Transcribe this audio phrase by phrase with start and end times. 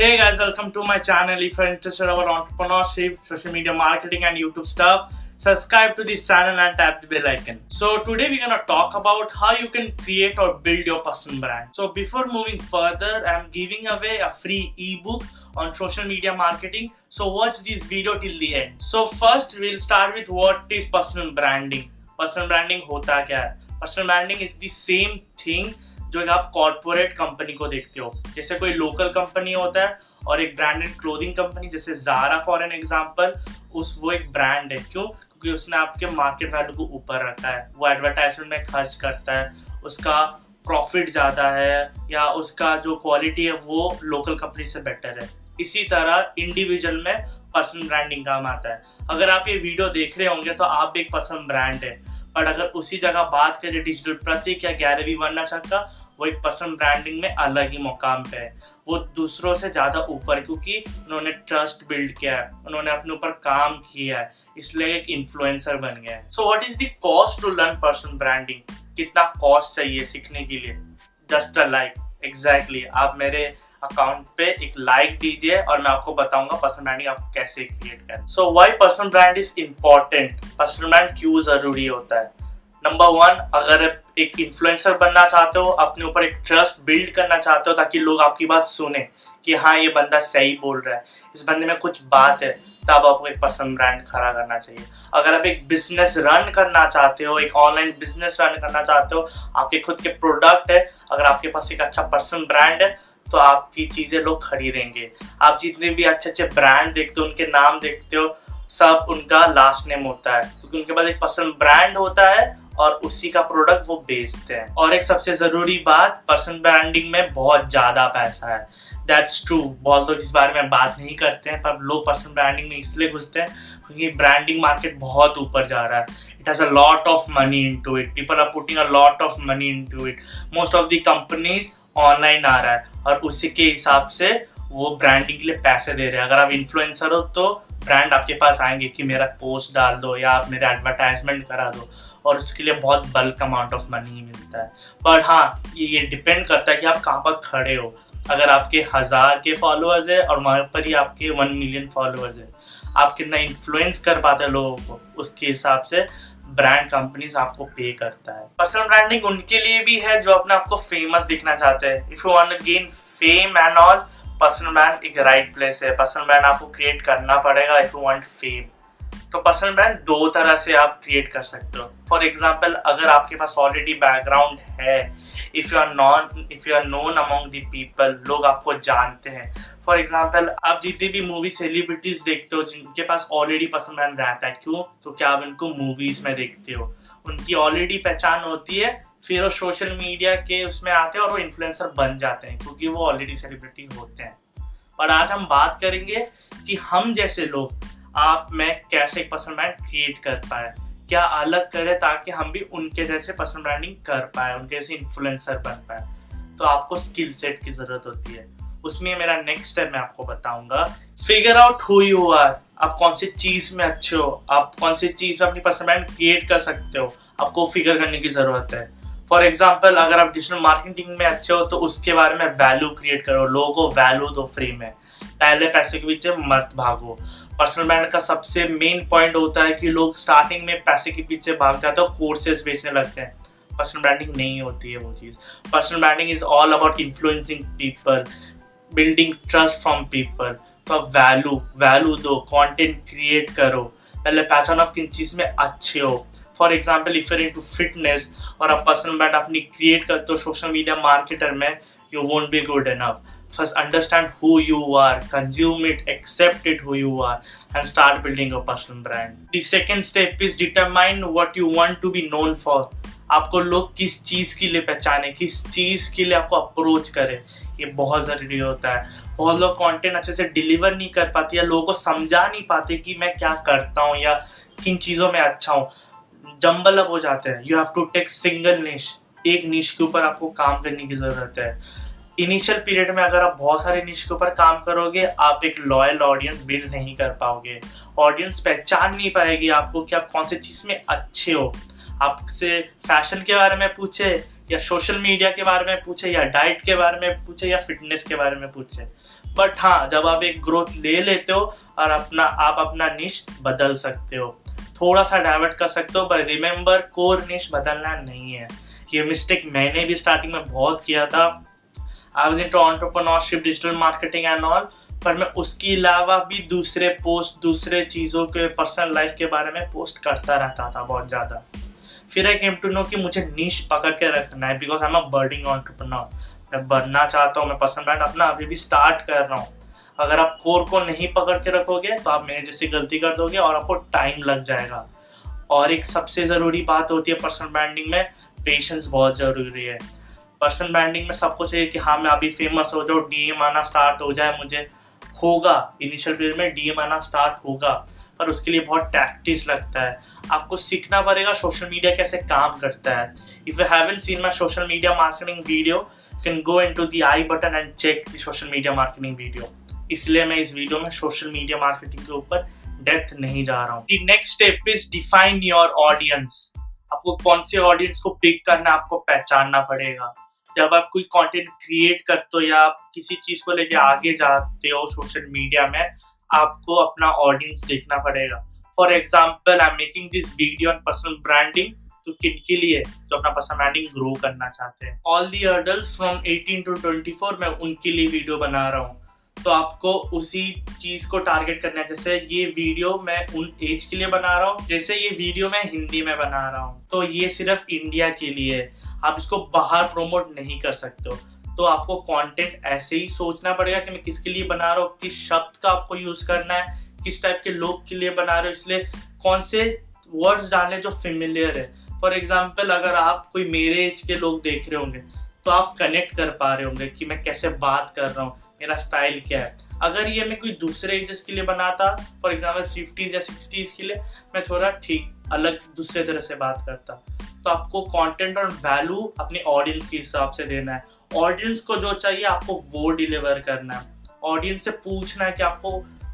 [0.00, 1.42] Hey guys, welcome to my channel.
[1.42, 6.56] If you're interested about entrepreneurship, social media marketing and YouTube stuff, subscribe to this channel
[6.56, 7.58] and tap the bell icon.
[7.66, 11.70] So today we're gonna talk about how you can create or build your personal brand.
[11.72, 15.24] So before moving further, I'm giving away a free ebook
[15.56, 16.92] on social media marketing.
[17.08, 18.74] So watch this video till the end.
[18.78, 21.90] So first we'll start with what is personal branding.
[22.16, 23.54] Personal branding hota kya hai?
[23.80, 25.74] Personal branding is the same thing
[26.10, 30.56] जो आप corporate company को देखते हो, जैसे कोई local company होता है और एक
[30.56, 33.32] ब्रांडेड क्लोथिंग कंपनी जैसे जारा फॉर एन एग्ज़ाम्पल
[33.74, 35.06] उस, वो एक ब्रांड है। क्यों?
[35.06, 39.52] क्योंकि उसने आपके मार्केट वैल्यू को ऊपर रखा है। वो एडवर्टाइजमेंट में खर्च करता है,
[39.84, 40.20] उसका
[40.66, 45.28] प्रॉफिट ज़्यादा है या उसका जो क्वालिटी है, वो लोकल कंपनी से बेटर है।
[45.60, 50.28] इसी तरह इंडिविजुअल में पर्सनल ब्रांडिंग काम आता है। अगर आप ये वीडियो देख रहे
[50.28, 51.96] होंगे तो आप भी एक पर्सनल ब्रांड है।
[52.36, 55.78] और अगर उसी जगह बात करें डिजिटल प्रतीक या ग्यारहवीं वर्णाक्षर का
[56.18, 58.52] वो एक पर्सनल ब्रांडिंग में अलग ही मुकाम पे है।
[58.88, 63.76] वो दूसरों से ज़्यादा ऊपर, क्योंकि उन्होंने ट्रस्ट बिल्ड किया है, उन्होंने अपने ऊपर काम
[63.84, 67.80] किया है, इसलिए एक इन्फ्लुएंसर बन गया है। So what is the cost to learn
[67.80, 68.60] personal branding?
[68.96, 70.76] कितना कॉस्ट चाहिए सीखने के लिए?
[71.28, 73.44] जस्ट अ लाइक एग्जैक्टली आप मेरे
[73.82, 78.26] अकाउंट पे एक लाइक दीजिए और मैं आपको बताऊँगा पर्सनल ब्रांडिंग आपको कैसे क्रिएट करें।
[78.26, 82.30] So why personal brand is important personal brand क्यों ज़रूरी होता है?
[82.88, 83.82] नंबर वन अगर
[84.18, 88.20] एक इन्फ्लुएंसर बनना चाहते हो, अपने ऊपर एक ट्रस्ट बिल्ड करना चाहते हो ताकि लोग
[88.22, 89.08] आपकी बात सुने
[89.46, 92.50] कि हाँ ये बंदा सही बोल रहा है। इस बंदे में कुछ बात है,
[92.84, 97.24] तब आपको एक पर्सनल ब्रांड खड़ा करना चाहिए। अगर आप एक बिज़नेस रन करना चाहते
[97.24, 100.78] हो, एक ऑनलाइन बिज़नेस रन करना चाहते हो, आपके खुद के प्रोडक्ट है,
[101.12, 105.10] अगर आपके पास एक अच्छा पर्सनल ब्रांड है तो आपकी चीज़ें लोग खरीदेंगे।
[105.42, 108.36] आप जितने भी अच्छे अच्छे ब्रांड देखते हो, उनके नाम देखते हो,
[108.70, 112.46] सब उनका लास्ट नेम होता है। क्योंकि उनके पास एक पर्सनल ब्रांड होता है
[112.78, 117.32] और उसी का प्रोडक्ट वो बेचते हैं। और एक सबसे ज़रूरी बात पर्सनल ब्रांडिंग में
[117.34, 118.66] बहुत ज़्यादा पैसा है।
[119.06, 122.68] दैट्स ट्रू बहुत लोग इस बारे में बात नहीं करते हैं, पर लोग पर्सनल ब्रांडिंग
[122.68, 123.48] में इसलिए घुसते हैं
[123.86, 126.06] क्योंकि ब्रांडिंग मार्केट बहुत ऊपर जा रहा है।
[126.40, 129.68] It has a lot of money into it people are putting a lot of money
[129.68, 130.20] into it
[130.54, 134.32] most of the companies online आ रहा है और उसी के हिसाब से
[134.70, 137.52] वो ब्रांडिंग के लिए पैसे दे रहे हैं। अगर आप इन्फ्लुएंसर हो तो
[137.84, 141.88] ब्रांड आपके पास आएँगे कि मेरा पोस्ट डाल दो या आप मेरा एडवर्टाइजमेंट करा दो।
[142.26, 144.68] और उसके लिए बहुत बल्क अमाउंट ऑफ़ मनी मिलता है।
[145.00, 147.94] पर हाँ ये ये डिपेंड करता है कि आप कहाँ पर खड़े हो।
[148.30, 152.48] अगर आपके हज़ार के फॉलोअर्स है और वहाँ पर ही आपके वन मिलियन फॉलोअर्स है।
[152.96, 156.06] आप कितना इन्फ्लुएंस कर पाते हैं लोगों को, उसके हिसाब से
[156.50, 160.76] ब्रांड कंपनीज़ आपको पे करता है। पर्सनल ब्रांडिंग उनके लिए भी है जो अपने आपको
[160.78, 163.96] फ़ेमस दिखना चाहते हैं। If you want gain fame and all
[164.40, 168.24] personal brand एक राइट प्लेस है। पर्सनल ब्रांड आपको क्रिएट करना पड़ेगा इफ़ यू वांट
[168.24, 168.64] फेम
[169.32, 173.36] तो पर्सनल ब्रांड दो तरह से आप क्रिएट कर सकते हो। फॉर एग्ज़ाम्पल अगर आपके
[173.36, 175.00] पास ऑलरेडी बैकग्राउंड है
[175.56, 179.52] if you are non if you are known among the people लोग आपको जानते हैं।
[179.86, 184.46] फॉर एग्ज़ाम्पल आप जितनी भी मूवी सेलिब्रिटीज देखते हो, जिनके पास ऑलरेडी पर्सनल ब्रांड रहता
[184.46, 184.82] है, क्यों?
[185.04, 186.94] तो क्या आप इनको मूवीज़ में देखते हो?
[187.26, 188.92] उनकी ऑलरेडी पहचान होती है,
[189.26, 192.88] फिर वो सोशल मीडिया के उसमें आते हैं और वो इन्फ्लुएंसर बन जाते हैं, क्योंकि
[192.88, 194.36] वो ऑलरेडी सेलिब्रिटी होते हैं।
[194.98, 196.26] और आज हम बात करेंगे
[196.66, 197.72] कि हम जैसे लोग
[198.16, 200.74] आप में कैसे एक पर्सनल ब्रांड क्रिएट कर पाए?
[201.08, 205.58] क्या अलग करें ताकि हम भी उनके जैसे पर्सनल ब्रांडिंग कर पाए, उनके जैसे इन्फ्लुएंसर
[205.58, 206.06] बन पाए?
[206.58, 208.46] तो आपको स्किल सेट की ज़रूरत होती है।
[208.84, 210.84] उसमें मेरा नेक्स्ट स्टेप मैं आपको बताऊँगा।
[211.26, 214.44] Figure out who you are आप कौन सी चीज़ में अच्छे हो?
[214.50, 217.12] आप कौन सी चीज़ में अपनी पर्सनल ब्रांड क्रिएट कर सकते हो?
[217.40, 218.86] आपको फिगर करने की ज़रूरत है।
[219.28, 223.24] फॉर एग्ज़ाम्पल अगर आप डिजिटल मार्केटिंग में अच्छे हो तो उसके बारे में वैल्यू क्रिएट
[223.24, 224.90] करो। लोगों को वैल्यू दो फ्री में।
[225.24, 227.18] पहले पैसे के पीछे मत भागो।
[227.58, 231.52] पर्सनल ब्रांड का सबसे मेन पॉइंट होता है कि लोग स्टार्टिंग में पैसे के पीछे
[231.54, 233.32] भाग जाते हैं कोर्सेज बेचने लगते हैं।
[233.70, 235.34] पर्सनल ब्रांडिंग नहीं होती है वो चीज़।
[235.72, 238.24] Personal branding is all about influencing people
[238.92, 243.82] building trust from people तो वैल्यू वैल्यू दो कंटेंट क्रिएट करो।
[244.14, 246.26] पहले पहचानो आप किन चीज़ में अच्छे हो।
[246.58, 250.70] For example if you're to fitness और आप पर्सनल ब्रांड अपनी क्रिएट करते हो सोशल
[250.70, 251.68] मीडिया मार्केटर में
[252.12, 256.94] you won't be good enough first understand who you are, consume it, accept it who
[256.94, 257.40] you are,
[257.74, 259.36] and start building a personal brand.
[259.52, 262.80] The second step is determine what you want to be known for.
[263.30, 267.34] आपको लोग किस चीज़ के लिए पहचाने, किस चीज़ के लिए आपको अप्रोच करे।
[267.80, 271.62] ये बहुत ज़रूरी होता है। बहुत लोग कंटेंट अच्छे से डिलीवर नहीं कर पाते या
[271.62, 274.34] लोगों को समझा नहीं पाते कि मैं क्या करता हूँ या
[274.84, 275.90] किन चीज़ों में अच्छा हूँ।
[276.62, 280.22] जम्बल अप हो जाते हैं। You have to take single niche एक निश के ऊपर
[280.22, 282.07] आपको काम करने की ज़रूरत है।
[282.38, 286.18] इनिशियल पीरियड में अगर आप बहुत सारे निश के ऊपर काम करोगे, आप एक लॉयल
[286.18, 287.80] ऑडियंस बिल्ड नहीं कर पाओगे।
[288.18, 291.74] ऑडियंस पहचान नहीं पाएगी आपको कि आप कौन सी चीज़ में अच्छे हो।
[292.22, 296.82] आपसे फ़ैशन के बारे में पूछे, या सोशल मीडिया के बारे में पूछे, या डाइट
[296.82, 299.04] के बारे में पूछे, या फिटनेस के बारे में पूछे।
[299.58, 303.94] बट हाँ जब आप एक ग्रोथ ले लेते हो, और अपना, आप अपना निश बदल
[303.94, 308.68] सकते हो। थोड़ा सा डाइवर्ट कर सकते हो पर रिमेंबर कोर निश बदलना नहीं है।
[309.14, 311.67] ये मिस्टेक मैंने भी स्टार्टिंग में बहुत किया था।
[312.38, 314.88] I was into entrepreneurship digital marketing and all
[315.24, 319.90] पर मैं उसके अलावा भी दूसरे पोस्ट दूसरे चीज़ों के पर्सनल लाइफ के बारे में
[319.92, 321.62] पोस्ट करता रहता था बहुत ज़्यादा।
[322.30, 325.16] फिर आई केम टू नो कि मुझे नीच पकड़ के रखना है because I am
[325.16, 329.40] a budding entrepreneur मैं बनना चाहता हूँ, मैं पर्सनल ब्रांड अपना अभी भी स्टार्ट कर
[329.40, 329.66] रहा हूँ।
[330.18, 333.58] अगर आप कोर को नहीं पकड़ के रखोगे तो आप मेरे जैसी गलती कर दोगे
[333.58, 335.06] और आपको टाइम लग जाएगा।
[335.70, 338.22] और एक सबसे ज़रूरी बात होती है पर्सनल ब्रांडिंग में
[338.64, 339.98] पेशेंस बहुत ज़रूरी है।
[340.60, 344.20] पर्सनल ब्रांडिंग में सबको चाहिए कि हाँ मैं अभी फ़ेमस हो जाऊँ डीएम आना स्टार्ट
[344.20, 344.88] हो जाए मुझे,
[345.42, 348.06] होगा। इनिशियल पीरियड में डीएम आना स्टार्ट होगा।
[348.38, 350.20] पर उसके लिए बहुत टैक्टिस लगता है।
[350.52, 353.34] आपको सीखना पड़ेगा सोशल मीडिया कैसे काम करता है।
[353.68, 355.98] If you haven't seen my social media marketing video
[356.44, 359.72] can go into the i button and check the social media marketing video
[360.12, 362.66] इसलिए मैं इस वीडियो में सोशल मीडिया मार्केटिंग के ऊपर
[363.02, 366.72] डेप्थ नहीं जा रहा हूँ। Next step is define your audience
[367.12, 370.34] आपको कौन से ऑडियंस को पिक करना आपको पहचानना पड़ेगा।
[370.78, 374.88] जब आप कोई कंटेंट क्रिएट करते हो या आप किसी चीज़ को लेके आगे जाते
[374.88, 376.04] हो सोशल मीडिया में,
[376.50, 378.64] आपको अपना ऑडियंस देखना पड़ेगा।
[378.98, 381.92] For example I am making this video on personal branding
[382.26, 383.02] तो किन के लिए?
[383.02, 387.60] जो अपना पर्सनल ब्रांडिंग ग्रो करना चाहते हैं। All the adult from 18 to 24
[387.60, 389.20] मैं उनके लिए वीडियो बना रहा हूँ।
[389.64, 390.62] तो आपको उसी
[391.00, 394.70] चीज़ को टारगेट करना है। जैसे ये वीडियो मैं उन एज के लिए बना रहा
[394.70, 398.46] हूँ, जैसे ये वीडियो मैं हिंदी में बना रहा हूँ। तो ये सिर्फ़ इंडिया के
[398.48, 398.92] लिए है।
[399.24, 401.36] आप इसको बाहर प्रोमोट नहीं कर सकते हो।
[401.76, 405.48] तो आपको कंटेंट ऐसे ही सोचना पड़ेगा कि मैं किसके लिए बना रहा हूँ, किस
[405.48, 408.70] शब्द का आपको यूज़ करना है, किस टाइप के लोग के लिए बना रहे हो।
[408.70, 409.08] इसलिए
[409.42, 409.82] कौन से
[410.32, 411.86] वर्ड्स डालने जो फेमिलियर है।
[412.20, 415.18] फॉर एग्ज़ाम्पल अगर आप कोई मेरे एज के लोग देख रहे होंगे
[415.64, 418.94] तो आप कनेक्ट कर पा रहे होंगे कि मैं कैसे बात कर रहा हूँ। मेरा
[418.94, 419.78] स्टाइल क्या है?
[420.02, 424.02] अगर ये मैं कोई दूसरे एजेस के लिए बनाता फॉर एग्ज़ाम्पल फिफ्टीज या सिक्सटीज के
[424.02, 424.16] लिए,
[424.54, 427.14] मैं थोड़ा ठीक, अलग दूसरे तरह से बात करता।
[427.64, 431.02] तो आपको कंटेंट और वैल्यू अपने ऑडियंस के हिसाब से देना है।
[431.36, 434.06] ऑडियंस को जो चाहिए, आपको वो डिलीवर करना है।
[434.44, 435.90] ऑडियंस से पूछना है कि आपको